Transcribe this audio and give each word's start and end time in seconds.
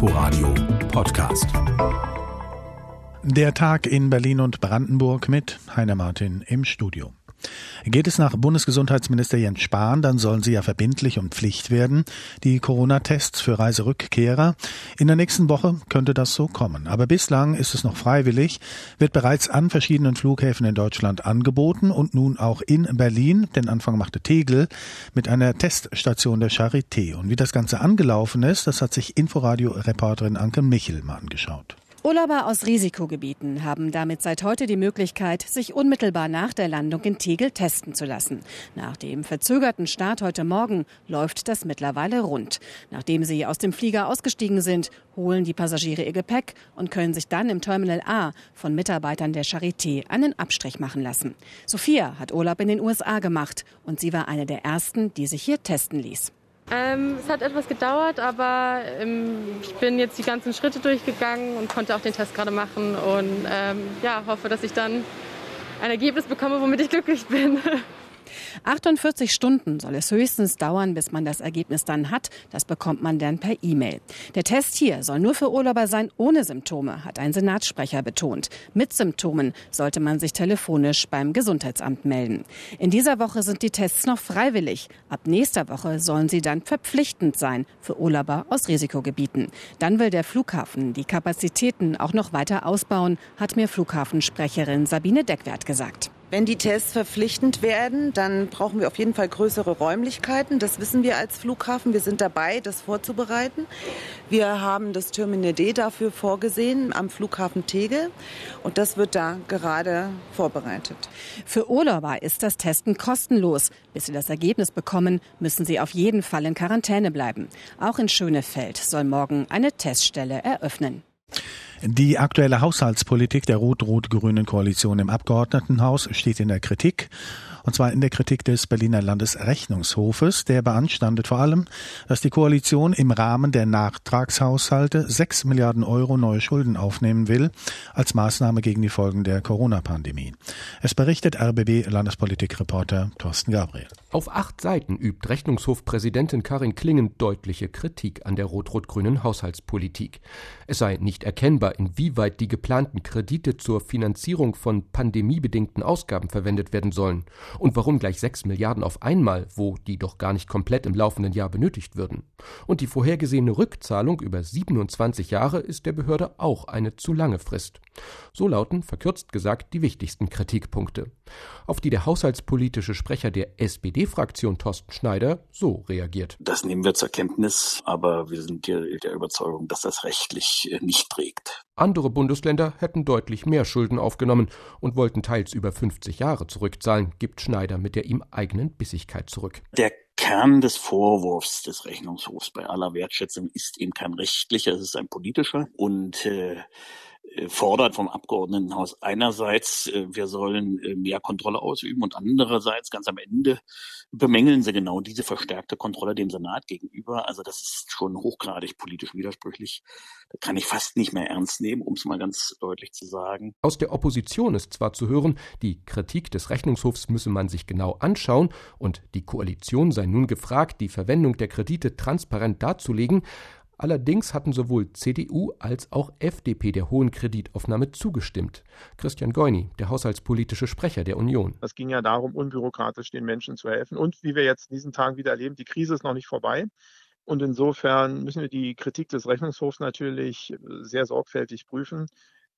Inforadio 0.00 0.54
Podcast. 0.92 1.48
Der 3.24 3.52
Tag 3.52 3.88
in 3.88 4.10
Berlin 4.10 4.38
und 4.38 4.60
Brandenburg 4.60 5.28
mit 5.28 5.58
Heiner 5.74 5.96
Martin 5.96 6.44
im 6.46 6.64
Studio. 6.64 7.17
Geht 7.84 8.06
es 8.06 8.18
nach 8.18 8.36
Bundesgesundheitsminister 8.36 9.38
Jens 9.38 9.60
Spahn, 9.60 10.02
dann 10.02 10.18
sollen 10.18 10.42
sie 10.42 10.52
ja 10.52 10.62
verbindlich 10.62 11.18
und 11.18 11.34
Pflicht 11.34 11.70
werden, 11.70 12.04
die 12.44 12.58
Corona-Tests 12.58 13.40
für 13.40 13.58
Reiserückkehrer. 13.58 14.56
In 14.98 15.06
der 15.06 15.16
nächsten 15.16 15.48
Woche 15.48 15.76
könnte 15.88 16.14
das 16.14 16.34
so 16.34 16.48
kommen. 16.48 16.86
Aber 16.86 17.06
bislang 17.06 17.54
ist 17.54 17.74
es 17.74 17.84
noch 17.84 17.96
freiwillig, 17.96 18.60
wird 18.98 19.12
bereits 19.12 19.48
an 19.48 19.70
verschiedenen 19.70 20.16
Flughäfen 20.16 20.66
in 20.66 20.74
Deutschland 20.74 21.24
angeboten 21.24 21.90
und 21.90 22.14
nun 22.14 22.38
auch 22.38 22.60
in 22.62 22.88
Berlin, 22.96 23.48
den 23.54 23.68
Anfang 23.68 23.96
machte 23.96 24.20
Tegel, 24.20 24.68
mit 25.14 25.28
einer 25.28 25.54
Teststation 25.54 26.40
der 26.40 26.50
Charité. 26.50 27.14
Und 27.14 27.30
wie 27.30 27.36
das 27.36 27.52
Ganze 27.52 27.80
angelaufen 27.80 28.42
ist, 28.42 28.66
das 28.66 28.82
hat 28.82 28.92
sich 28.92 29.16
Inforadio-Reporterin 29.16 30.36
Anke 30.36 30.62
Michel 30.62 31.02
mal 31.02 31.16
angeschaut. 31.16 31.76
Urlauber 32.08 32.46
aus 32.46 32.64
Risikogebieten 32.64 33.64
haben 33.64 33.92
damit 33.92 34.22
seit 34.22 34.42
heute 34.42 34.64
die 34.64 34.78
Möglichkeit, 34.78 35.42
sich 35.42 35.74
unmittelbar 35.74 36.28
nach 36.28 36.54
der 36.54 36.66
Landung 36.66 37.02
in 37.02 37.18
Tegel 37.18 37.50
testen 37.50 37.94
zu 37.94 38.06
lassen. 38.06 38.40
Nach 38.74 38.96
dem 38.96 39.24
verzögerten 39.24 39.86
Start 39.86 40.22
heute 40.22 40.44
Morgen 40.44 40.86
läuft 41.06 41.48
das 41.48 41.66
mittlerweile 41.66 42.22
rund. 42.22 42.60
Nachdem 42.90 43.24
sie 43.24 43.44
aus 43.44 43.58
dem 43.58 43.74
Flieger 43.74 44.08
ausgestiegen 44.08 44.62
sind, 44.62 44.90
holen 45.16 45.44
die 45.44 45.52
Passagiere 45.52 46.02
ihr 46.02 46.14
Gepäck 46.14 46.54
und 46.76 46.90
können 46.90 47.12
sich 47.12 47.28
dann 47.28 47.50
im 47.50 47.60
Terminal 47.60 48.00
A 48.06 48.32
von 48.54 48.74
Mitarbeitern 48.74 49.34
der 49.34 49.44
Charité 49.44 50.08
einen 50.08 50.32
Abstrich 50.38 50.80
machen 50.80 51.02
lassen. 51.02 51.34
Sophia 51.66 52.18
hat 52.18 52.32
Urlaub 52.32 52.58
in 52.62 52.68
den 52.68 52.80
USA 52.80 53.18
gemacht 53.18 53.66
und 53.84 54.00
sie 54.00 54.14
war 54.14 54.28
eine 54.28 54.46
der 54.46 54.64
ersten, 54.64 55.12
die 55.12 55.26
sich 55.26 55.42
hier 55.42 55.62
testen 55.62 56.00
ließ. 56.00 56.32
Ähm, 56.70 57.16
es 57.18 57.30
hat 57.30 57.40
etwas 57.40 57.66
gedauert, 57.66 58.20
aber 58.20 58.80
ähm, 59.00 59.38
ich 59.62 59.74
bin 59.76 59.98
jetzt 59.98 60.18
die 60.18 60.22
ganzen 60.22 60.52
Schritte 60.52 60.80
durchgegangen 60.80 61.56
und 61.56 61.68
konnte 61.68 61.96
auch 61.96 62.00
den 62.00 62.12
Test 62.12 62.34
gerade 62.34 62.50
machen 62.50 62.94
und 62.94 63.46
ähm, 63.50 63.88
ja, 64.02 64.22
hoffe, 64.26 64.50
dass 64.50 64.62
ich 64.62 64.74
dann 64.74 65.04
ein 65.82 65.90
Ergebnis 65.90 66.26
bekomme, 66.26 66.60
womit 66.60 66.80
ich 66.80 66.90
glücklich 66.90 67.24
bin. 67.26 67.58
48 68.64 69.32
Stunden 69.32 69.80
soll 69.80 69.94
es 69.94 70.10
höchstens 70.10 70.56
dauern, 70.56 70.94
bis 70.94 71.12
man 71.12 71.24
das 71.24 71.40
Ergebnis 71.40 71.84
dann 71.84 72.10
hat. 72.10 72.30
Das 72.50 72.64
bekommt 72.64 73.02
man 73.02 73.18
dann 73.18 73.38
per 73.38 73.56
E-Mail. 73.62 74.00
Der 74.34 74.44
Test 74.44 74.76
hier 74.76 75.02
soll 75.02 75.20
nur 75.20 75.34
für 75.34 75.52
Urlauber 75.52 75.86
sein 75.86 76.10
ohne 76.16 76.44
Symptome, 76.44 77.04
hat 77.04 77.18
ein 77.18 77.32
Senatssprecher 77.32 78.02
betont. 78.02 78.48
Mit 78.74 78.92
Symptomen 78.92 79.52
sollte 79.70 80.00
man 80.00 80.18
sich 80.18 80.32
telefonisch 80.32 81.06
beim 81.08 81.32
Gesundheitsamt 81.32 82.04
melden. 82.04 82.44
In 82.78 82.90
dieser 82.90 83.18
Woche 83.18 83.42
sind 83.42 83.62
die 83.62 83.70
Tests 83.70 84.06
noch 84.06 84.18
freiwillig. 84.18 84.88
Ab 85.08 85.20
nächster 85.26 85.68
Woche 85.68 86.00
sollen 86.00 86.28
sie 86.28 86.40
dann 86.40 86.62
verpflichtend 86.62 87.36
sein 87.36 87.66
für 87.80 87.98
Urlauber 87.98 88.46
aus 88.50 88.68
Risikogebieten. 88.68 89.48
Dann 89.78 89.98
will 89.98 90.10
der 90.10 90.24
Flughafen 90.24 90.92
die 90.92 91.04
Kapazitäten 91.04 91.96
auch 91.96 92.12
noch 92.12 92.32
weiter 92.32 92.66
ausbauen, 92.66 93.18
hat 93.36 93.56
mir 93.56 93.68
Flughafensprecherin 93.68 94.86
Sabine 94.86 95.24
Deckwert 95.24 95.66
gesagt. 95.66 96.10
Wenn 96.30 96.44
die 96.44 96.56
Tests 96.56 96.92
verpflichtend 96.92 97.62
werden, 97.62 98.12
dann 98.12 98.48
brauchen 98.48 98.80
wir 98.80 98.88
auf 98.88 98.98
jeden 98.98 99.14
Fall 99.14 99.28
größere 99.28 99.70
Räumlichkeiten. 99.70 100.58
Das 100.58 100.78
wissen 100.78 101.02
wir 101.02 101.16
als 101.16 101.38
Flughafen. 101.38 101.94
Wir 101.94 102.00
sind 102.00 102.20
dabei, 102.20 102.60
das 102.60 102.82
vorzubereiten. 102.82 103.66
Wir 104.28 104.60
haben 104.60 104.92
das 104.92 105.10
Terminal 105.10 105.54
D 105.54 105.72
dafür 105.72 106.12
vorgesehen 106.12 106.92
am 106.92 107.08
Flughafen 107.08 107.64
Tegel 107.64 108.10
und 108.62 108.76
das 108.76 108.98
wird 108.98 109.14
da 109.14 109.38
gerade 109.48 110.10
vorbereitet. 110.32 110.98
Für 111.46 111.70
Urlauber 111.70 112.20
ist 112.20 112.42
das 112.42 112.58
Testen 112.58 112.98
kostenlos. 112.98 113.70
Bis 113.94 114.04
sie 114.04 114.12
das 114.12 114.28
Ergebnis 114.28 114.70
bekommen, 114.70 115.22
müssen 115.40 115.64
sie 115.64 115.80
auf 115.80 115.92
jeden 115.92 116.22
Fall 116.22 116.44
in 116.44 116.52
Quarantäne 116.52 117.10
bleiben. 117.10 117.48
Auch 117.80 117.98
in 117.98 118.10
Schönefeld 118.10 118.76
soll 118.76 119.04
morgen 119.04 119.46
eine 119.48 119.72
Teststelle 119.72 120.42
eröffnen. 120.44 121.07
Die 121.82 122.18
aktuelle 122.18 122.60
Haushaltspolitik 122.60 123.46
der 123.46 123.56
rot-rot-grünen 123.56 124.46
Koalition 124.46 124.98
im 124.98 125.10
Abgeordnetenhaus 125.10 126.08
steht 126.10 126.40
in 126.40 126.48
der 126.48 126.58
Kritik 126.58 127.08
und 127.68 127.74
zwar 127.74 127.92
in 127.92 128.00
der 128.00 128.08
Kritik 128.08 128.44
des 128.44 128.66
Berliner 128.66 129.02
Landesrechnungshofes. 129.02 130.46
Der 130.46 130.62
beanstandet 130.62 131.28
vor 131.28 131.38
allem, 131.38 131.66
dass 132.06 132.22
die 132.22 132.30
Koalition 132.30 132.94
im 132.94 133.10
Rahmen 133.10 133.52
der 133.52 133.66
Nachtragshaushalte 133.66 135.10
sechs 135.10 135.44
Milliarden 135.44 135.84
Euro 135.84 136.16
neue 136.16 136.40
Schulden 136.40 136.78
aufnehmen 136.78 137.28
will, 137.28 137.50
als 137.92 138.14
Maßnahme 138.14 138.62
gegen 138.62 138.80
die 138.80 138.88
Folgen 138.88 139.22
der 139.22 139.42
Corona-Pandemie. 139.42 140.32
Es 140.80 140.94
berichtet 140.94 141.38
RBB-Landespolitikreporter 141.38 143.10
Thorsten 143.18 143.52
Gabriel. 143.52 143.88
Auf 144.10 144.34
acht 144.34 144.62
Seiten 144.62 144.96
übt 144.96 145.28
Rechnungshofpräsidentin 145.28 146.42
Karin 146.42 146.74
Klingen 146.74 147.18
deutliche 147.18 147.68
Kritik 147.68 148.24
an 148.24 148.34
der 148.34 148.46
rot-rot-grünen 148.46 149.22
Haushaltspolitik. 149.22 150.22
Es 150.66 150.78
sei 150.78 150.96
nicht 150.98 151.22
erkennbar, 151.22 151.78
inwieweit 151.78 152.40
die 152.40 152.48
geplanten 152.48 153.02
Kredite 153.02 153.58
zur 153.58 153.82
Finanzierung 153.82 154.54
von 154.54 154.90
pandemiebedingten 154.90 155.82
Ausgaben 155.82 156.30
verwendet 156.30 156.72
werden 156.72 156.92
sollen 156.92 157.26
und 157.58 157.76
warum 157.76 157.98
gleich 157.98 158.20
6 158.20 158.44
Milliarden 158.44 158.82
auf 158.82 159.02
einmal, 159.02 159.46
wo 159.54 159.76
die 159.86 159.98
doch 159.98 160.18
gar 160.18 160.32
nicht 160.32 160.48
komplett 160.48 160.86
im 160.86 160.94
laufenden 160.94 161.32
Jahr 161.32 161.48
benötigt 161.48 161.96
würden? 161.96 162.24
Und 162.66 162.80
die 162.80 162.86
vorhergesehene 162.86 163.56
Rückzahlung 163.56 164.20
über 164.20 164.42
27 164.42 165.30
Jahre 165.30 165.58
ist 165.58 165.86
der 165.86 165.92
Behörde 165.92 166.38
auch 166.38 166.64
eine 166.64 166.96
zu 166.96 167.12
lange 167.12 167.38
Frist. 167.38 167.80
So 168.32 168.48
lauten, 168.48 168.82
verkürzt 168.82 169.32
gesagt, 169.32 169.74
die 169.74 169.82
wichtigsten 169.82 170.28
Kritikpunkte. 170.28 171.10
Auf 171.66 171.80
die 171.80 171.90
der 171.90 172.06
haushaltspolitische 172.06 172.94
Sprecher 172.94 173.30
der 173.30 173.60
SPD-Fraktion 173.60 174.58
Thorsten 174.58 174.92
Schneider 174.92 175.44
so 175.50 175.84
reagiert. 175.88 176.36
Das 176.40 176.64
nehmen 176.64 176.84
wir 176.84 176.94
zur 176.94 177.08
Kenntnis, 177.08 177.82
aber 177.84 178.30
wir 178.30 178.42
sind 178.42 178.66
der 178.68 179.12
Überzeugung, 179.12 179.68
dass 179.68 179.82
das 179.82 180.04
rechtlich 180.04 180.68
äh, 180.70 180.78
nicht 180.80 181.10
trägt. 181.10 181.64
Andere 181.78 182.10
Bundesländer 182.10 182.74
hätten 182.78 183.04
deutlich 183.04 183.46
mehr 183.46 183.64
Schulden 183.64 183.98
aufgenommen 183.98 184.48
und 184.80 184.96
wollten 184.96 185.22
teils 185.22 185.52
über 185.52 185.72
50 185.72 186.18
Jahre 186.18 186.46
zurückzahlen, 186.46 187.14
gibt 187.18 187.40
Schneider 187.40 187.78
mit 187.78 187.94
der 187.94 188.04
ihm 188.06 188.24
eigenen 188.30 188.72
Bissigkeit 188.72 189.30
zurück. 189.30 189.62
Der 189.76 189.92
Kern 190.16 190.60
des 190.60 190.76
Vorwurfs 190.76 191.62
des 191.62 191.86
Rechnungshofs 191.86 192.50
bei 192.50 192.66
aller 192.66 192.92
Wertschätzung 192.92 193.50
ist 193.54 193.78
eben 193.78 193.92
kein 193.92 194.14
rechtlicher, 194.14 194.72
es 194.72 194.80
ist 194.80 194.96
ein 194.96 195.08
politischer 195.08 195.68
und 195.76 196.26
äh, 196.26 196.56
fordert 197.46 197.94
vom 197.94 198.08
Abgeordnetenhaus 198.08 199.00
einerseits, 199.02 199.86
äh, 199.86 200.06
wir 200.10 200.26
sollen 200.26 200.82
äh, 200.82 200.94
mehr 200.94 201.20
Kontrolle 201.20 201.60
ausüben 201.60 202.02
und 202.02 202.16
andererseits 202.16 202.90
ganz 202.90 203.06
am 203.06 203.18
Ende 203.18 203.60
bemängeln 204.10 204.62
sie 204.62 204.72
genau 204.72 205.00
diese 205.00 205.22
verstärkte 205.22 205.76
Kontrolle 205.76 206.14
dem 206.14 206.30
Senat 206.30 206.66
gegenüber. 206.66 207.28
Also 207.28 207.42
das 207.42 207.60
ist 207.60 207.92
schon 207.92 208.16
hochgradig 208.16 208.78
politisch 208.78 209.14
widersprüchlich. 209.14 209.82
Da 210.30 210.38
kann 210.40 210.56
ich 210.56 210.66
fast 210.66 210.96
nicht 210.96 211.12
mehr 211.12 211.28
ernst 211.28 211.60
nehmen, 211.60 211.82
um 211.82 211.94
es 211.94 212.04
mal 212.04 212.18
ganz 212.18 212.56
deutlich 212.60 212.92
zu 212.92 213.06
sagen. 213.06 213.54
Aus 213.62 213.78
der 213.78 213.92
Opposition 213.92 214.54
ist 214.54 214.72
zwar 214.72 214.92
zu 214.92 215.08
hören, 215.08 215.38
die 215.62 215.84
Kritik 215.84 216.30
des 216.30 216.50
Rechnungshofs 216.50 217.08
müsse 217.08 217.30
man 217.30 217.48
sich 217.48 217.66
genau 217.66 217.92
anschauen 218.00 218.48
und 218.78 219.02
die 219.14 219.24
Koalition 219.24 219.92
sei 219.92 220.06
nun 220.06 220.26
gefragt, 220.26 220.80
die 220.80 220.88
Verwendung 220.88 221.36
der 221.36 221.48
Kredite 221.48 221.96
transparent 221.96 222.62
darzulegen, 222.62 223.22
Allerdings 223.80 224.34
hatten 224.34 224.52
sowohl 224.52 224.92
CDU 224.92 225.52
als 225.60 225.92
auch 225.92 226.12
FDP 226.18 226.72
der 226.72 226.90
hohen 226.90 227.12
Kreditaufnahme 227.12 227.92
zugestimmt. 227.92 228.64
Christian 228.96 229.32
Goini, 229.32 229.70
der 229.78 229.88
haushaltspolitische 229.88 230.66
Sprecher 230.66 231.04
der 231.04 231.16
Union. 231.16 231.56
Es 231.60 231.76
ging 231.76 231.88
ja 231.88 232.02
darum, 232.02 232.34
unbürokratisch 232.34 233.10
den 233.12 233.24
Menschen 233.24 233.56
zu 233.56 233.70
helfen. 233.70 233.96
Und 233.96 234.20
wie 234.24 234.34
wir 234.34 234.42
jetzt 234.42 234.68
in 234.70 234.74
diesen 234.74 234.90
Tagen 234.90 235.16
wieder 235.16 235.30
erleben, 235.30 235.54
die 235.54 235.64
Krise 235.64 235.94
ist 235.94 236.02
noch 236.02 236.14
nicht 236.14 236.26
vorbei. 236.26 236.66
Und 237.24 237.40
insofern 237.40 238.24
müssen 238.24 238.42
wir 238.42 238.48
die 238.48 238.74
Kritik 238.74 239.10
des 239.10 239.28
Rechnungshofs 239.28 239.78
natürlich 239.78 240.52
sehr 240.80 241.06
sorgfältig 241.06 241.66
prüfen. 241.66 242.06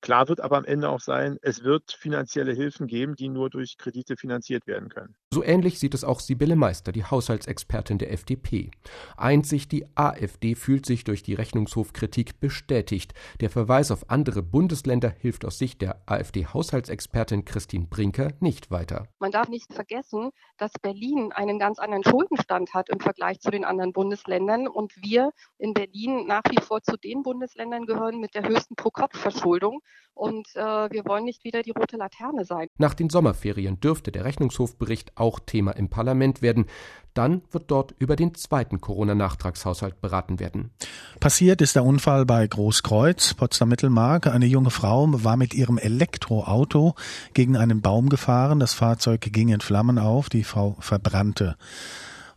Klar 0.00 0.28
wird 0.28 0.40
aber 0.40 0.56
am 0.56 0.64
Ende 0.64 0.88
auch 0.88 1.00
sein, 1.00 1.38
es 1.42 1.62
wird 1.62 1.92
finanzielle 1.92 2.52
Hilfen 2.52 2.86
geben, 2.86 3.16
die 3.16 3.28
nur 3.28 3.50
durch 3.50 3.76
Kredite 3.76 4.16
finanziert 4.16 4.66
werden 4.66 4.88
können. 4.88 5.14
So 5.32 5.44
ähnlich 5.44 5.78
sieht 5.78 5.94
es 5.94 6.04
auch 6.04 6.20
Sibylle 6.20 6.56
Meister, 6.56 6.90
die 6.90 7.04
Haushaltsexpertin 7.04 7.98
der 7.98 8.12
FDP. 8.12 8.70
Einzig 9.16 9.68
die 9.68 9.86
AfD 9.94 10.54
fühlt 10.54 10.86
sich 10.86 11.04
durch 11.04 11.22
die 11.22 11.34
Rechnungshofkritik 11.34 12.40
bestätigt. 12.40 13.14
Der 13.40 13.50
Verweis 13.50 13.90
auf 13.90 14.08
andere 14.10 14.42
Bundesländer 14.42 15.10
hilft 15.10 15.44
aus 15.44 15.58
Sicht 15.58 15.82
der 15.82 16.02
AfD-Haushaltsexpertin 16.06 17.44
Christine 17.44 17.86
Brinker 17.86 18.32
nicht 18.40 18.70
weiter. 18.70 19.06
Man 19.18 19.30
darf 19.30 19.48
nicht 19.48 19.72
vergessen, 19.72 20.30
dass 20.56 20.72
Berlin 20.80 21.30
einen 21.32 21.58
ganz 21.58 21.78
anderen 21.78 22.04
Schuldenstand 22.04 22.74
hat 22.74 22.88
im 22.88 23.00
Vergleich 23.00 23.40
zu 23.40 23.50
den 23.50 23.64
anderen 23.64 23.92
Bundesländern 23.92 24.66
und 24.66 24.94
wir 24.96 25.30
in 25.58 25.74
Berlin 25.74 26.26
nach 26.26 26.42
wie 26.50 26.60
vor 26.60 26.82
zu 26.82 26.96
den 26.96 27.22
Bundesländern 27.22 27.86
gehören 27.86 28.18
mit 28.18 28.34
der 28.34 28.48
höchsten 28.48 28.74
Pro-Kopf-Verschuldung. 28.74 29.80
Und 30.14 30.48
äh, 30.54 30.60
wir 30.60 31.06
wollen 31.06 31.24
nicht 31.24 31.44
wieder 31.44 31.62
die 31.62 31.70
rote 31.70 31.96
Laterne 31.96 32.44
sein. 32.44 32.68
Nach 32.76 32.92
den 32.92 33.08
Sommerferien 33.08 33.80
dürfte 33.80 34.12
der 34.12 34.24
Rechnungshofbericht 34.26 35.16
auch 35.16 35.40
Thema 35.40 35.70
im 35.72 35.88
Parlament 35.88 36.42
werden. 36.42 36.66
Dann 37.14 37.40
wird 37.50 37.70
dort 37.70 37.94
über 37.98 38.16
den 38.16 38.34
zweiten 38.34 38.82
Corona-Nachtragshaushalt 38.82 40.00
beraten 40.02 40.38
werden. 40.38 40.72
Passiert 41.20 41.62
ist 41.62 41.74
der 41.74 41.84
Unfall 41.84 42.26
bei 42.26 42.46
Großkreuz, 42.46 43.32
Potsdam-Mittelmark. 43.32 44.26
Eine 44.26 44.46
junge 44.46 44.70
Frau 44.70 45.06
war 45.10 45.38
mit 45.38 45.54
ihrem 45.54 45.78
Elektroauto 45.78 46.94
gegen 47.32 47.56
einen 47.56 47.80
Baum 47.80 48.10
gefahren. 48.10 48.60
Das 48.60 48.74
Fahrzeug 48.74 49.22
ging 49.32 49.48
in 49.48 49.60
Flammen 49.60 49.98
auf. 49.98 50.28
Die 50.28 50.44
Frau 50.44 50.76
verbrannte. 50.80 51.56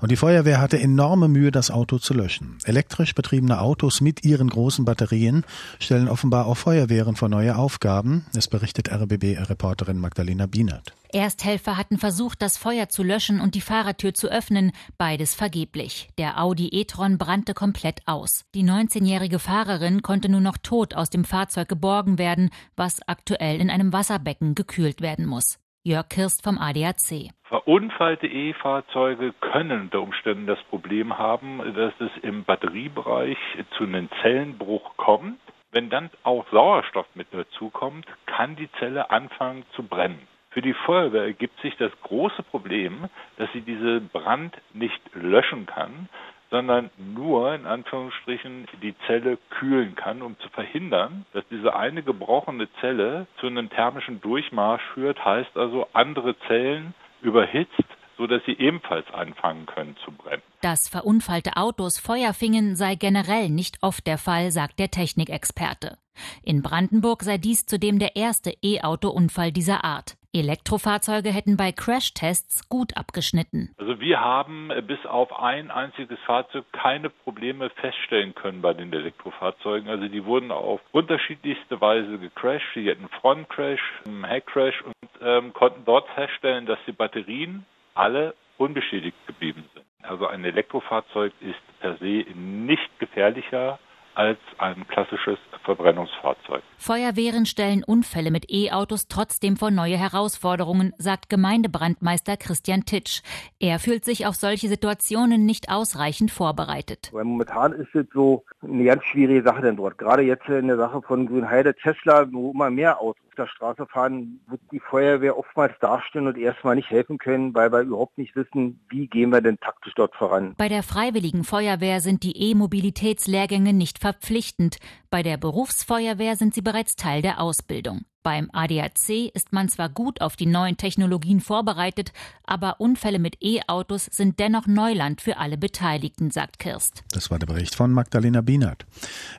Und 0.03 0.11
die 0.11 0.17
Feuerwehr 0.17 0.59
hatte 0.59 0.77
enorme 0.77 1.29
Mühe, 1.29 1.49
das 1.49 1.71
Auto 1.71 1.97
zu 1.97 2.13
löschen. 2.13 2.57
Elektrisch 2.65 3.15
betriebene 3.15 3.61
Autos 3.61 4.01
mit 4.01 4.25
ihren 4.25 4.49
großen 4.49 4.83
Batterien 4.83 5.45
stellen 5.79 6.09
offenbar 6.09 6.45
auch 6.45 6.57
Feuerwehren 6.57 7.15
vor 7.15 7.29
neue 7.29 7.55
Aufgaben. 7.55 8.25
Es 8.35 8.49
berichtet 8.49 8.91
RBB-Reporterin 8.91 9.97
Magdalena 9.97 10.45
Bienert. 10.45 10.93
Ersthelfer 11.13 11.77
hatten 11.77 11.99
versucht, 11.99 12.41
das 12.41 12.57
Feuer 12.57 12.89
zu 12.89 13.01
löschen 13.01 13.39
und 13.39 13.55
die 13.55 13.61
Fahrertür 13.61 14.13
zu 14.13 14.27
öffnen, 14.27 14.73
beides 14.97 15.35
vergeblich. 15.35 16.09
Der 16.17 16.41
Audi 16.41 16.67
e-tron 16.67 17.17
brannte 17.17 17.53
komplett 17.53 18.01
aus. 18.05 18.43
Die 18.55 18.65
19-jährige 18.65 19.39
Fahrerin 19.39 20.01
konnte 20.01 20.27
nur 20.27 20.41
noch 20.41 20.57
tot 20.57 20.95
aus 20.95 21.11
dem 21.11 21.23
Fahrzeug 21.23 21.69
geborgen 21.69 22.17
werden, 22.17 22.49
was 22.75 22.99
aktuell 23.07 23.61
in 23.61 23.69
einem 23.69 23.93
Wasserbecken 23.93 24.53
gekühlt 24.53 24.99
werden 24.99 25.25
muss. 25.25 25.59
Jörg 25.85 26.07
Kirst 26.07 26.45
vom 26.45 26.59
ADAC. 26.59 27.33
Verunfallte 27.43 28.25
E-Fahrzeuge 28.25 29.33
können 29.41 29.81
unter 29.81 29.99
Umständen 30.01 30.47
das 30.47 30.63
Problem 30.69 31.17
haben, 31.17 31.57
dass 31.75 31.91
es 31.99 32.09
im 32.21 32.45
Batteriebereich 32.45 33.37
zu 33.77 33.83
einem 33.83 34.07
Zellenbruch 34.21 34.95
kommt. 34.95 35.41
Wenn 35.73 35.89
dann 35.89 36.09
auch 36.23 36.45
Sauerstoff 36.51 37.07
mit 37.15 37.27
dazukommt, 37.33 38.05
kann 38.27 38.55
die 38.55 38.71
Zelle 38.79 39.09
anfangen 39.09 39.65
zu 39.75 39.83
brennen. 39.83 40.25
Für 40.51 40.61
die 40.61 40.73
Feuerwehr 40.73 41.23
ergibt 41.23 41.59
sich 41.59 41.75
das 41.75 41.91
große 42.03 42.43
Problem, 42.43 43.09
dass 43.35 43.51
sie 43.51 43.61
diese 43.61 43.99
Brand 43.99 44.55
nicht 44.73 45.01
löschen 45.13 45.65
kann, 45.65 46.07
sondern 46.53 46.91
nur 46.99 47.55
in 47.55 47.65
Anführungsstrichen 47.65 48.67
die 48.83 48.93
Zelle 49.07 49.39
kühlen 49.49 49.95
kann, 49.95 50.21
um 50.21 50.37
zu 50.37 50.49
verhindern, 50.49 51.25
dass 51.33 51.43
diese 51.49 51.75
eine 51.75 52.03
gebrochene 52.03 52.67
Zelle 52.79 53.25
zu 53.39 53.47
einem 53.47 53.71
thermischen 53.71 54.21
Durchmarsch 54.21 54.83
führt, 54.93 55.25
heißt 55.25 55.57
also 55.57 55.87
andere 55.93 56.37
Zellen 56.47 56.93
überhitzt, 57.23 57.83
sodass 58.19 58.43
sie 58.45 58.51
ebenfalls 58.51 59.11
anfangen 59.11 59.65
können 59.65 59.97
zu 60.05 60.11
brennen. 60.11 60.43
Dass 60.61 60.87
verunfallte 60.89 61.57
Autos 61.57 61.97
Feuer 61.97 62.33
fingen, 62.33 62.75
sei 62.75 62.93
generell 62.93 63.49
nicht 63.49 63.79
oft 63.81 64.05
der 64.05 64.19
Fall, 64.19 64.51
sagt 64.51 64.77
der 64.77 64.91
Technikexperte. 64.91 65.97
In 66.43 66.61
Brandenburg 66.61 67.23
sei 67.23 67.39
dies 67.39 67.65
zudem 67.65 67.97
der 67.97 68.15
erste 68.15 68.53
E-Auto-Unfall 68.61 69.51
dieser 69.51 69.83
Art. 69.83 70.17
Elektrofahrzeuge 70.39 71.29
hätten 71.29 71.57
bei 71.57 71.71
Crashtests 71.71 72.67
gut 72.69 72.97
abgeschnitten. 72.97 73.69
Also 73.77 73.99
wir 73.99 74.19
haben 74.19 74.71
äh, 74.71 74.81
bis 74.81 75.05
auf 75.05 75.39
ein 75.39 75.69
einziges 75.69 76.19
Fahrzeug 76.25 76.65
keine 76.71 77.09
Probleme 77.09 77.69
feststellen 77.69 78.33
können 78.33 78.61
bei 78.61 78.73
den 78.73 78.91
Elektrofahrzeugen. 78.91 79.89
Also 79.89 80.07
die 80.07 80.25
wurden 80.25 80.51
auf 80.51 80.81
unterschiedlichste 80.91 81.79
Weise 81.79 82.17
gecrashed. 82.17 82.75
Die 82.75 82.89
hatten 82.89 83.07
Frontcrash, 83.21 83.81
Heckcrash 84.23 84.81
und 84.81 85.09
ähm, 85.21 85.53
konnten 85.53 85.85
dort 85.85 86.09
feststellen, 86.09 86.65
dass 86.65 86.79
die 86.87 86.93
Batterien 86.93 87.65
alle 87.93 88.33
unbeschädigt 88.57 89.17
geblieben 89.27 89.63
sind. 89.73 89.85
Also 90.01 90.27
ein 90.27 90.43
Elektrofahrzeug 90.43 91.31
ist 91.39 91.79
per 91.79 91.97
se 91.97 92.25
nicht 92.35 92.99
gefährlicher 92.99 93.79
als 94.15 94.39
ein 94.57 94.87
klassisches 94.87 95.37
Verbrennungsfahrzeug. 95.63 96.61
Feuerwehren 96.77 97.45
stellen 97.45 97.83
Unfälle 97.83 98.31
mit 98.31 98.51
E-Autos 98.51 99.07
trotzdem 99.07 99.55
vor 99.57 99.71
neue 99.71 99.97
Herausforderungen, 99.97 100.93
sagt 100.97 101.29
Gemeindebrandmeister 101.29 102.37
Christian 102.37 102.85
Titsch. 102.85 103.21
Er 103.59 103.79
fühlt 103.79 104.03
sich 104.03 104.25
auf 104.25 104.35
solche 104.35 104.67
Situationen 104.67 105.45
nicht 105.45 105.69
ausreichend 105.69 106.31
vorbereitet. 106.31 107.09
Weil 107.13 107.23
momentan 107.23 107.73
ist 107.73 107.95
es 107.95 108.05
so 108.13 108.43
eine 108.61 108.83
ganz 108.83 109.03
schwierige 109.05 109.43
Sache 109.43 109.61
denn 109.61 109.77
dort. 109.77 109.97
Gerade 109.97 110.23
jetzt 110.23 110.47
in 110.47 110.67
der 110.67 110.77
Sache 110.77 111.01
von 111.01 111.25
Grünheide, 111.25 111.73
Tesla, 111.75 112.27
wo 112.31 112.51
immer 112.51 112.69
mehr 112.69 112.99
Autos 112.99 113.23
auf 113.29 113.35
der 113.35 113.47
Straße 113.47 113.87
fahren, 113.87 114.39
wird 114.47 114.61
die 114.71 114.79
Feuerwehr 114.79 115.37
oftmals 115.37 115.73
dastehen 115.79 116.27
und 116.27 116.37
erstmal 116.37 116.75
nicht 116.75 116.89
helfen 116.89 117.17
können, 117.17 117.53
weil 117.55 117.71
wir 117.71 117.81
überhaupt 117.81 118.17
nicht 118.17 118.35
wissen, 118.35 118.79
wie 118.89 119.07
gehen 119.07 119.31
wir 119.31 119.41
denn 119.41 119.59
taktisch 119.59 119.93
dort 119.95 120.15
voran. 120.15 120.53
Bei 120.57 120.69
der 120.69 120.83
Freiwilligen 120.83 121.43
Feuerwehr 121.43 121.99
sind 121.99 122.23
die 122.23 122.51
E-Mobilitätslehrgänge 122.51 123.73
nicht 123.73 123.99
verpflichtend. 124.03 124.77
Bei 125.13 125.21
der 125.21 125.37
Berufsfeuerwehr 125.37 126.35
sind 126.37 126.55
sie 126.55 126.63
bereits 126.63 126.95
Teil 126.95 127.21
der 127.21 127.39
Ausbildung. 127.39 128.03
Beim 128.23 128.49
ADAC 128.53 129.31
ist 129.33 129.51
man 129.51 129.67
zwar 129.67 129.89
gut 129.89 130.21
auf 130.21 130.37
die 130.37 130.45
neuen 130.45 130.77
Technologien 130.77 131.41
vorbereitet, 131.41 132.13
aber 132.45 132.79
Unfälle 132.79 133.19
mit 133.19 133.35
E-Autos 133.41 134.05
sind 134.05 134.39
dennoch 134.39 134.65
Neuland 134.65 135.19
für 135.19 135.37
alle 135.37 135.57
Beteiligten, 135.57 136.31
sagt 136.31 136.57
Kirst. 136.57 137.03
Das 137.11 137.31
war 137.31 137.37
der 137.37 137.47
Bericht 137.47 137.75
von 137.75 137.91
Magdalena 137.91 138.39
Bienert. 138.39 138.85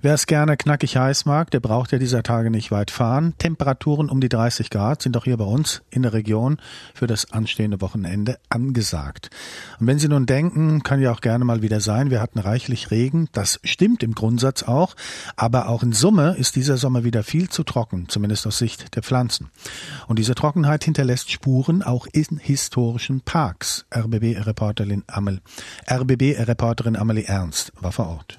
Wer 0.02 0.12
es 0.12 0.26
gerne 0.26 0.58
knackig 0.58 0.98
heiß 0.98 1.24
mag, 1.24 1.50
der 1.50 1.60
braucht 1.60 1.92
ja 1.92 1.98
dieser 1.98 2.22
Tage 2.22 2.50
nicht 2.50 2.70
weit 2.70 2.90
fahren. 2.90 3.32
Temperaturen 3.38 4.10
um 4.10 4.20
die 4.20 4.28
30 4.28 4.68
Grad 4.68 5.00
sind 5.00 5.16
auch 5.16 5.24
hier 5.24 5.38
bei 5.38 5.46
uns 5.46 5.80
in 5.88 6.02
der 6.02 6.12
Region 6.12 6.58
für 6.92 7.06
das 7.06 7.32
anstehende 7.32 7.80
Wochenende 7.80 8.38
angesagt. 8.50 9.30
Und 9.80 9.86
wenn 9.86 9.98
Sie 9.98 10.08
nun 10.08 10.26
denken, 10.26 10.82
kann 10.82 11.00
ja 11.00 11.10
auch 11.10 11.22
gerne 11.22 11.46
mal 11.46 11.62
wieder 11.62 11.80
sein, 11.80 12.10
wir 12.10 12.20
hatten 12.20 12.38
reichlich 12.38 12.90
Regen. 12.90 13.30
Das 13.32 13.60
stimmt 13.64 14.02
im 14.02 14.14
Grundsatz 14.14 14.62
auch. 14.62 14.94
Aber 15.36 15.63
auch 15.68 15.82
in 15.82 15.92
Summe 15.92 16.36
ist 16.38 16.56
dieser 16.56 16.76
Sommer 16.76 17.04
wieder 17.04 17.22
viel 17.22 17.48
zu 17.48 17.64
trocken, 17.64 18.08
zumindest 18.08 18.46
aus 18.46 18.58
Sicht 18.58 18.94
der 18.96 19.02
Pflanzen. 19.02 19.50
Und 20.06 20.18
diese 20.18 20.34
Trockenheit 20.34 20.84
hinterlässt 20.84 21.30
Spuren 21.30 21.82
auch 21.82 22.06
in 22.12 22.38
historischen 22.38 23.20
Parks. 23.20 23.86
RBB-Reporterin 23.94 25.04
Amel, 25.06 25.40
RBB-Reporterin 25.90 26.96
Amelie 26.96 27.24
Ernst 27.24 27.72
war 27.80 27.92
vor 27.92 28.08
Ort. 28.08 28.38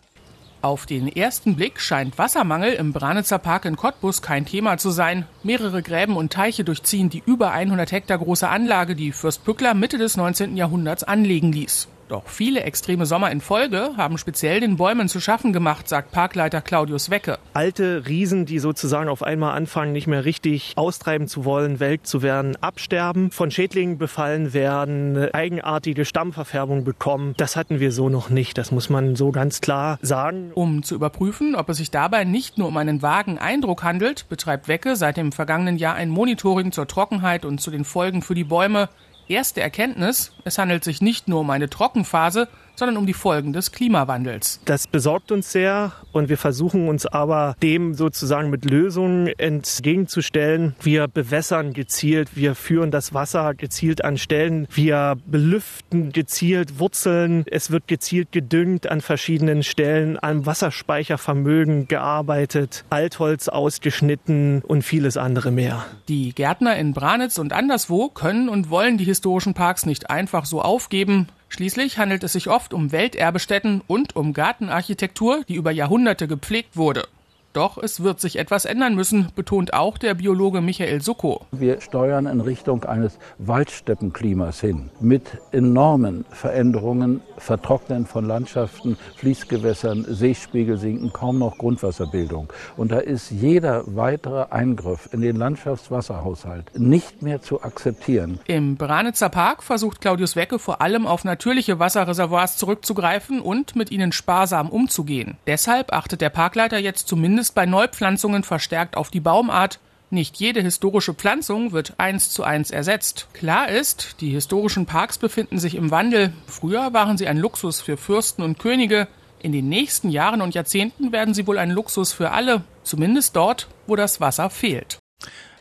Auf 0.62 0.88
den 0.88 1.08
ersten 1.08 1.56
Blick 1.56 1.80
scheint 1.80 2.18
Wassermangel 2.18 2.74
im 2.74 2.92
Branitzer 2.92 3.38
Park 3.38 3.66
in 3.66 3.76
Cottbus 3.76 4.24
kein 4.24 4.48
Thema 4.48 4.80
zu 4.80 4.90
sein. 4.90 5.28
Mehrere 5.44 5.84
Gräben 5.84 6.18
und 6.18 6.34
Teiche 6.34 6.64
durchziehen 6.64 7.12
die 7.12 7.22
über 7.24 7.52
100 7.52 7.92
Hektar 7.92 8.18
große 8.18 8.50
Anlage, 8.50 8.96
die 8.96 9.12
Fürst 9.12 9.46
Pückler 9.46 9.76
Mitte 9.76 10.00
des 10.00 10.18
19. 10.18 10.58
Jahrhunderts 10.58 11.04
anlegen 11.04 11.52
ließ. 11.52 11.88
Doch 12.08 12.28
viele 12.28 12.62
extreme 12.62 13.08
Sommer 13.08 13.32
in 13.32 13.42
Folge 13.42 13.94
haben 13.98 14.20
speziell 14.20 14.60
den 14.60 14.76
Bäumen 14.76 15.10
zu 15.10 15.20
schaffen 15.20 15.54
gemacht, 15.54 15.90
sagt 15.90 16.12
Parkleiter 16.12 16.62
Claudius 16.62 17.10
Wecke. 17.10 17.40
Alte 17.54 18.04
Riesen, 18.08 18.46
die 18.46 18.60
sozusagen 18.60 19.10
auf 19.10 19.24
einmal 19.24 19.58
anfangen, 19.58 19.92
nicht 19.92 20.06
mehr 20.06 20.24
richtig 20.24 20.74
austreiben 20.76 21.28
zu 21.28 21.46
wollen, 21.46 21.80
welk 21.80 22.06
zu 22.06 22.22
werden, 22.22 22.58
absterben, 22.62 23.32
von 23.32 23.50
Schädlingen 23.50 23.98
befallen 23.98 24.54
werden, 24.54 25.34
eigenartige 25.34 26.06
Stammverfärbung 26.06 26.84
bekommen. 26.84 27.34
Das 27.38 27.56
hatten 27.56 27.80
wir 27.80 27.92
so 27.92 28.10
noch 28.10 28.30
nicht. 28.30 28.58
Das 28.60 28.72
muss 28.72 28.90
man 28.90 29.16
so 29.16 29.32
ganz 29.32 29.62
klar 29.62 29.98
sagen. 30.04 30.52
Um 30.54 30.84
zu 30.84 30.94
überprüfen, 30.94 31.56
ob 31.56 31.70
es 31.70 31.78
sich 31.78 31.90
dabei 31.90 32.24
nicht 32.24 32.60
nur 32.60 32.68
um 32.68 32.78
einen 32.78 33.02
vagen 33.02 33.40
Eindruck 33.40 33.84
handelt, 33.84 34.30
betreibt 34.30 34.68
Wecke 34.68 34.96
seit 34.96 35.18
dem 35.18 35.32
vergangenen 35.32 35.78
Jahr 35.78 35.96
ein 35.96 36.10
Monitoring 36.10 36.72
zur 36.72 36.88
Trockenheit 36.88 37.46
und 37.46 37.60
zu 37.60 37.72
den 37.72 37.84
Folgen 37.84 38.22
für 38.22 38.36
die 38.36 38.44
Bäume. 38.44 38.90
Erste 39.28 39.62
Erkenntnis, 39.62 40.32
es 40.44 40.58
handelt 40.58 40.84
sich 40.84 41.02
nicht 41.02 41.28
nur 41.28 41.40
um 41.40 41.50
eine 41.50 41.70
Trockenphase, 41.70 42.48
sondern 42.78 42.98
um 42.98 43.06
die 43.06 43.14
Folgen 43.14 43.54
des 43.54 43.72
Klimawandels. 43.72 44.60
Das 44.66 44.88
besorgt 44.88 45.32
uns 45.32 45.52
sehr 45.52 45.94
und 46.12 46.30
wir 46.30 46.38
versuchen 46.38 46.88
uns 46.88 47.06
aber 47.06 47.56
dem 47.62 47.94
sozusagen 47.94 48.50
mit 48.50 48.66
Lösungen 48.66 49.28
entgegenzustellen. 49.28 50.76
Wir 50.82 51.08
bewässern 51.08 51.74
gezielt, 51.74 52.36
wir 52.36 52.56
führen 52.56 52.92
das 52.92 53.14
Wasser 53.14 53.54
gezielt 53.54 54.04
an 54.04 54.18
Stellen, 54.18 54.68
wir 54.72 55.18
belüften 55.26 56.12
gezielt 56.12 56.80
Wurzeln, 56.80 57.46
es 57.48 57.72
wird 57.72 57.88
gezielt 57.88 58.32
gedüngt 58.32 58.90
an 58.90 59.02
verschiedenen 59.02 59.64
Stellen, 59.64 60.22
am 60.22 60.46
Wasserspeichervermögen 60.46 61.88
gearbeitet, 61.88 62.86
Altholz 62.90 63.48
ausgeschnitten 63.48 64.62
und 64.62 64.84
vieles 64.84 65.18
andere 65.18 65.52
mehr. 65.52 65.86
Die 66.08 66.34
Gärtner 66.34 66.76
in 66.78 66.94
Branitz 66.94 67.38
und 67.38 67.54
anderswo 67.54 68.10
können 68.10 68.50
und 68.50 68.70
wollen 68.70 68.98
die 68.98 69.06
historischen 69.06 69.54
Parks 69.54 69.86
nicht 69.86 70.10
einfach 70.10 70.46
so 70.46 70.62
aufgeben. 70.62 71.28
Schließlich 71.56 71.98
handelt 71.98 72.22
es 72.26 72.34
sich 72.34 72.50
oft 72.50 72.74
um 72.74 72.92
Welterbestätten 72.92 73.82
und 73.88 74.18
um 74.18 74.34
Gartenarchitektur, 74.34 75.46
die 75.48 75.56
über 75.56 75.72
Jahrhunderte 75.72 76.28
gepflegt 76.28 76.76
wurde. 76.76 77.08
Doch 77.56 77.78
es 77.78 78.04
wird 78.04 78.20
sich 78.20 78.38
etwas 78.38 78.66
ändern 78.66 78.96
müssen, 78.96 79.30
betont 79.34 79.74
auch 79.74 79.98
der 79.98 80.14
Biologe 80.14 80.60
Michael 80.60 81.02
Sucko. 81.02 81.46
Wir 81.54 81.80
steuern 81.80 82.26
in 82.26 82.42
Richtung 82.42 82.84
eines 82.84 83.18
Waldsteppenklimas 83.38 84.60
hin, 84.60 84.90
mit 85.00 85.38
enormen 85.54 86.26
Veränderungen, 86.32 87.22
Vertrocknen 87.38 88.08
von 88.08 88.26
Landschaften, 88.26 88.98
Fließgewässern, 89.16 90.06
Seespiegel 90.06 90.78
sinken, 90.78 91.14
kaum 91.14 91.40
noch 91.40 91.58
Grundwasserbildung. 91.58 92.52
Und 92.76 92.92
da 92.92 93.00
ist 93.00 93.32
jeder 93.32 93.84
weitere 93.88 94.48
Eingriff 94.50 95.08
in 95.14 95.22
den 95.22 95.38
Landschaftswasserhaushalt 95.38 96.78
nicht 96.78 97.22
mehr 97.22 97.42
zu 97.42 97.62
akzeptieren. 97.62 98.42
Im 98.48 98.76
Branitzer 98.76 99.30
Park 99.30 99.64
versucht 99.64 100.02
Claudius 100.02 100.36
Wecke 100.36 100.60
vor 100.60 100.82
allem 100.82 101.08
auf 101.08 101.24
natürliche 101.24 101.80
Wasserreservoirs 101.80 102.58
zurückzugreifen 102.58 103.40
und 103.40 103.78
mit 103.78 103.92
ihnen 103.92 104.12
sparsam 104.12 104.68
umzugehen. 104.68 105.38
Deshalb 105.48 105.94
achtet 105.94 106.20
der 106.20 106.30
Parkleiter 106.30 106.80
jetzt 106.80 107.08
zumindest 107.08 107.45
zumindest 107.46 107.56
bei 107.56 107.66
Neupflanzungen 107.68 108.44
verstärkt 108.44 108.98
auf 108.98 109.12
die 109.12 109.20
Baumart. 109.20 109.80
Nicht 110.10 110.38
jede 110.38 110.62
historische 110.62 111.14
Pflanzung 111.14 111.74
wird 111.74 111.94
eins 111.98 112.32
zu 112.32 112.44
eins 112.44 112.72
ersetzt. 112.72 113.28
Klar 113.34 113.70
ist, 113.70 114.16
die 114.20 114.30
historischen 114.30 114.86
Parks 114.86 115.18
befinden 115.20 115.60
sich 115.60 115.76
im 115.76 115.92
Wandel. 115.92 116.34
Früher 116.48 116.94
waren 116.94 117.18
sie 117.18 117.28
ein 117.28 117.38
Luxus 117.38 117.82
für 117.82 117.98
Fürsten 117.98 118.42
und 118.44 118.58
Könige. 118.58 119.08
In 119.42 119.52
den 119.52 119.70
nächsten 119.70 120.10
Jahren 120.10 120.42
und 120.42 120.56
Jahrzehnten 120.56 121.12
werden 121.12 121.36
sie 121.36 121.46
wohl 121.46 121.60
ein 121.60 121.70
Luxus 121.70 122.14
für 122.14 122.32
alle, 122.32 122.64
zumindest 122.84 123.36
dort, 123.36 123.68
wo 123.86 123.96
das 123.96 124.20
Wasser 124.20 124.50
fehlt. 124.50 124.98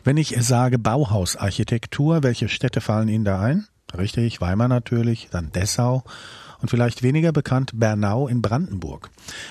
Wenn 0.03 0.17
ich 0.17 0.35
sage 0.39 0.79
Bauhausarchitektur, 0.79 2.23
welche 2.23 2.49
Städte 2.49 2.81
fallen 2.81 3.09
Ihnen 3.09 3.25
da 3.25 3.41
ein? 3.41 3.67
Richtig, 3.95 4.41
Weimar 4.41 4.67
natürlich, 4.67 5.27
dann 5.31 5.51
Dessau 5.51 6.03
und 6.61 6.69
vielleicht 6.69 7.03
weniger 7.03 7.31
bekannt 7.31 7.71
Bernau 7.75 8.27
in 8.27 8.41
Brandenburg. 8.41 9.09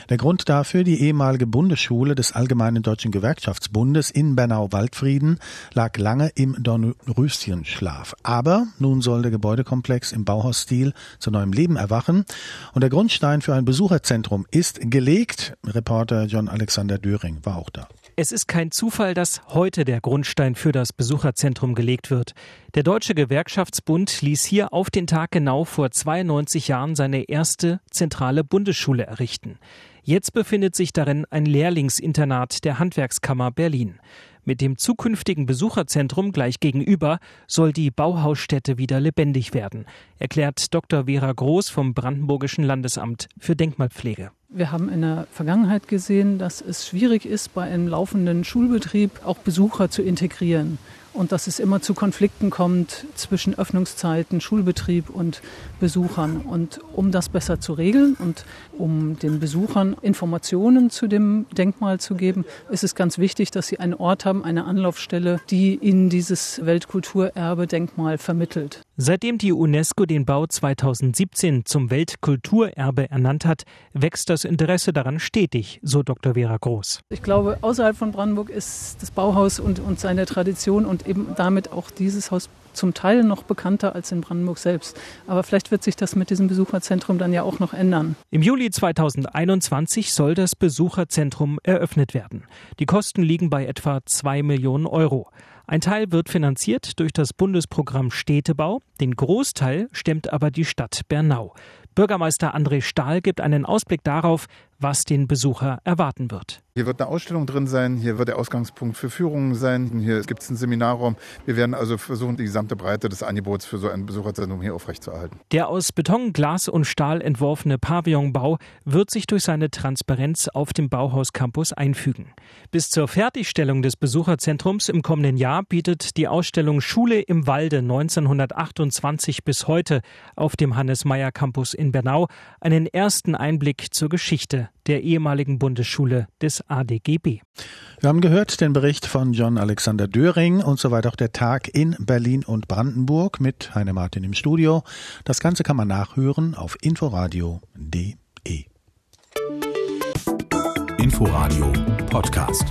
Der 0.09 0.17
Grund 0.17 0.49
dafür, 0.49 0.85
die 0.85 1.01
ehemalige 1.01 1.47
Bundesschule 1.47 2.15
des 2.15 2.33
Allgemeinen 2.33 2.83
Deutschen 2.83 3.11
Gewerkschaftsbundes 3.11 4.11
in 4.11 4.37
Bernau-Waldfrieden 4.37 5.39
lag 5.73 5.97
lange 5.97 6.31
im 6.35 6.57
Dornröschenschlaf. 6.63 8.15
Aber 8.23 8.67
nun 8.79 9.01
soll 9.01 9.23
der 9.23 9.31
Gebäudekomplex 9.31 10.13
im 10.13 10.25
Bauhausstil 10.25 10.93
zu 11.19 11.31
neuem 11.31 11.53
Leben 11.53 11.77
erwachen 11.77 12.25
und 12.73 12.81
der 12.81 12.91
Grundstein 12.91 13.43
für 13.43 13.55
ein 13.55 13.65
Besucherzentrum 13.65 14.47
ist 14.51 14.81
gelegt. 14.81 15.55
Reporter 15.67 16.25
John 16.25 16.49
Alexander 16.49 16.99
Döring 16.99 17.39
war 17.45 17.57
auch 17.57 17.71
da. 17.71 17.89
Es 18.17 18.31
ist 18.31 18.47
kein 18.47 18.71
Zufall, 18.71 19.13
dass 19.13 19.43
heute 19.49 19.85
der 19.85 20.01
Grundstein 20.01 20.55
für 20.55 20.71
das 20.71 20.93
Besucherzentrum 20.93 21.75
gelegt 21.75 22.13
wird. 22.13 22.35
Der 22.77 22.85
Deutsche 22.85 23.13
Gewerkschaftsbund 23.13 24.23
ließ 24.23 24.45
hier 24.45 24.73
auf 24.73 24.89
den 24.89 25.09
Tag 25.09 25.33
genau 25.33 25.65
vor 25.65 25.91
92 25.91 26.69
Jahren 26.69 26.95
seine 26.95 27.25
erste 27.25 27.81
zentrale 27.91 28.45
Bundesschule 28.45 29.05
errichten. 29.05 29.59
Jetzt 30.05 30.33
befindet 30.33 30.77
sich 30.77 30.93
darin 30.93 31.27
ein 31.31 31.45
Lehrlingsinternat 31.45 32.63
der 32.63 32.79
Handwerkskammer 32.79 33.51
Berlin. 33.51 33.99
Mit 34.45 34.61
dem 34.61 34.77
zukünftigen 34.77 35.47
Besucherzentrum 35.47 36.33
gleich 36.33 36.61
gegenüber 36.61 37.19
soll 37.47 37.73
die 37.73 37.91
Bauhausstätte 37.91 38.77
wieder 38.77 39.01
lebendig 39.01 39.55
werden, 39.55 39.87
erklärt 40.19 40.75
Dr. 40.75 41.07
Vera 41.07 41.33
Groß 41.33 41.71
vom 41.71 41.95
Brandenburgischen 41.95 42.63
Landesamt 42.63 43.29
für 43.39 43.57
Denkmalpflege. 43.57 44.31
Wir 44.51 44.71
haben 44.71 44.89
in 44.89 45.01
der 45.01 45.27
Vergangenheit 45.33 45.89
gesehen, 45.89 46.39
dass 46.39 46.61
es 46.61 46.87
schwierig 46.87 47.25
ist, 47.27 47.55
bei 47.55 47.63
einem 47.63 47.89
laufenden 47.89 48.45
Schulbetrieb 48.45 49.25
auch 49.25 49.39
Besucher 49.39 49.91
zu 49.91 50.03
integrieren 50.03 50.79
und 51.15 51.33
dass 51.33 51.47
es 51.47 51.59
immer 51.59 51.81
zu 51.81 51.95
Konflikten 51.95 52.51
kommt 52.51 53.07
zwischen 53.15 53.57
Öffnungszeiten, 53.57 54.41
Schulbetrieb 54.41 55.09
und 55.09 55.41
Besuchern. 55.81 56.39
Und 56.39 56.81
um 56.93 57.13
das 57.13 57.29
besser 57.29 57.61
zu 57.61 57.73
regeln 57.73 58.17
und 58.19 58.45
um 58.77 59.19
den 59.19 59.41
Besuchern 59.41 59.97
Informationen 60.03 60.91
zu 60.91 61.07
dem 61.07 61.47
Denkmal 61.57 62.01
zu 62.01 62.17
geben, 62.17 62.45
ist 62.71 62.85
es 62.85 62.95
ganz 62.95 63.19
wichtig, 63.19 63.51
dass 63.51 63.69
sie 63.69 63.79
einen 63.79 63.95
Ort 63.95 64.25
haben, 64.25 64.45
eine 64.45 64.65
Anlaufstelle, 64.65 65.41
die 65.51 65.77
ihnen 65.77 66.11
dieses 66.11 66.61
Weltkulturerbe-Denkmal 66.65 68.19
vermittelt. 68.19 68.83
Seitdem 68.97 69.39
die 69.39 69.53
UNESCO 69.53 70.07
den 70.07 70.25
Bau 70.25 70.47
2017 70.47 71.65
zum 71.65 71.91
Weltkulturerbe 71.91 73.11
ernannt 73.11 73.45
hat, 73.45 73.65
wächst 73.93 74.31
das 74.31 74.45
Interesse 74.45 74.93
daran 74.93 75.19
stetig, 75.19 75.81
so 75.83 76.03
Dr. 76.03 76.35
Vera 76.35 76.57
Groß. 76.57 77.01
Ich 77.11 77.23
glaube, 77.23 77.59
außerhalb 77.61 77.97
von 77.97 78.13
Brandenburg 78.13 78.51
ist 78.51 78.99
das 79.01 79.11
Bauhaus 79.11 79.59
und, 79.59 79.81
und 79.81 79.99
seine 79.99 80.27
Tradition 80.27 80.85
und 80.85 81.04
eben 81.07 81.35
damit 81.37 81.73
auch 81.73 81.91
dieses 81.91 82.31
Haus 82.31 82.49
zum 82.75 82.93
Teil 82.93 83.23
noch 83.23 83.45
bekannter 83.45 83.95
als 83.95 84.13
in 84.13 84.21
Brandenburg 84.21 84.59
selbst. 84.59 84.99
Aber 85.27 85.43
vielleicht 85.43 85.71
wird 85.71 85.83
sich 85.83 85.97
das 85.97 86.17
mit 86.17 86.31
diesem 86.31 86.49
Besucherzentrum 86.49 87.19
dann 87.19 87.33
ja 87.33 87.43
auch 87.43 87.61
noch 87.61 87.73
ändern. 87.73 88.17
Im 88.31 88.43
Juli 88.43 88.71
2021 88.71 90.13
soll 90.13 90.35
das 90.35 90.57
Besucherzentrum 90.57 91.59
eröffnet 91.63 92.15
werden. 92.15 92.45
Die 92.81 92.87
Kosten 92.87 93.23
liegen 93.23 93.51
bei 93.51 93.67
etwa 93.67 94.01
zwei 94.05 94.43
Millionen 94.43 94.87
Euro. 94.87 95.29
Ein 95.67 95.81
Teil 95.81 96.13
wird 96.13 96.29
finanziert 96.29 97.01
durch 97.01 97.13
das 97.13 97.33
Bundesprogramm 97.33 98.11
Städtebau, 98.11 98.81
den 99.01 99.17
Großteil 99.17 99.89
stemmt 99.93 100.31
aber 100.31 100.51
die 100.51 100.67
Stadt 100.67 101.01
Bernau. 101.09 101.55
Bürgermeister 101.95 102.55
André 102.55 102.83
Stahl 102.83 103.23
gibt 103.23 103.41
einen 103.41 103.65
Ausblick 103.65 104.03
darauf, 104.05 104.47
was 104.79 105.05
den 105.05 105.27
Besucher 105.27 105.81
erwarten 105.85 106.31
wird. 106.31 106.65
Hier 106.77 106.87
wird 106.87 107.01
eine 107.01 107.09
Ausstellung 107.09 107.47
drin 107.47 107.69
sein, 107.69 107.97
hier 107.97 108.19
wird 108.19 108.27
der 108.27 108.37
Ausgangspunkt 108.37 108.97
für 108.97 109.09
Führungen 109.09 109.55
sein, 109.55 110.01
hier 110.01 110.21
gibt 110.23 110.43
es 110.43 110.49
einen 110.49 110.57
Seminarraum. 110.57 111.15
Wir 111.47 111.57
werden 111.57 111.73
also 111.73 111.99
versuchen, 111.99 112.37
die 112.37 112.43
gesamte 112.43 112.75
Breite 112.75 113.09
des 113.09 113.23
Angebots 113.23 113.65
für 113.65 113.79
so 113.79 113.89
ein 113.89 114.07
Besucherzentrum 114.07 114.61
hier 114.61 114.75
aufrechtzuerhalten. 114.75 115.39
Der 115.53 115.69
aus 115.69 115.93
Beton, 115.93 116.33
Glas 116.33 116.67
und 116.67 116.85
Stahl 116.85 117.21
entworfene 117.21 117.79
Pavillonbau 117.79 118.59
wird 118.85 119.13
sich 119.13 119.29
durch 119.29 119.45
seine 119.45 119.71
Transparenz 119.71 120.49
auf 120.49 120.73
dem 120.73 120.89
Bauhaus-Campus 120.89 121.73
einfügen. 121.73 122.33
Bis 122.73 122.91
zur 122.91 123.07
Fertigstellung 123.07 123.83
des 123.83 123.97
Besucherzentrums 123.97 124.89
im 124.89 125.03
kommenden 125.03 125.37
Jahr 125.37 125.63
bietet 125.63 126.17
die 126.17 126.27
Ausstellung 126.27 126.81
Schule 126.81 127.21
im 127.21 127.47
Walde 127.47 127.79
1928 127.79 129.45
bis 129.45 129.69
heute 129.69 130.01
auf 130.35 130.57
dem 130.57 130.75
Hannes-Meyer-Campus 130.75 131.73
in 131.73 131.93
Bernau 131.93 132.27
einen 132.61 132.87
ersten 132.87 133.37
Einblick 133.37 133.95
zur 133.95 134.09
Geschichte 134.09 134.64
der 134.87 135.03
ehemaligen 135.03 135.59
Bundesschule 135.59 136.27
des 136.41 136.63
ADGB. 136.69 137.41
Wir 138.01 138.09
haben 138.09 138.21
gehört 138.21 138.61
den 138.61 138.73
Bericht 138.73 139.07
von 139.07 139.33
John 139.33 139.59
Alexander 139.59 140.09
Döring 140.09 140.61
und 140.61 140.79
soweit 140.79 141.07
auch 141.07 141.17
der 141.17 141.33
Tag 141.33 141.69
in 141.75 141.97
Berlin 141.99 142.45
und 142.45 142.69
Brandenburg 142.69 143.41
mit 143.41 143.75
Heine 143.75 143.93
Martin 143.93 144.25
im 144.25 144.35
Studio. 144.35 144.83
Das 145.25 145.41
Ganze 145.41 145.63
kann 145.63 145.77
man 145.77 145.89
nachhören 145.89 146.55
auf 146.55 146.77
inforadio.de. 146.83 148.15
Inforadio 150.99 151.73
Podcast. 152.11 152.65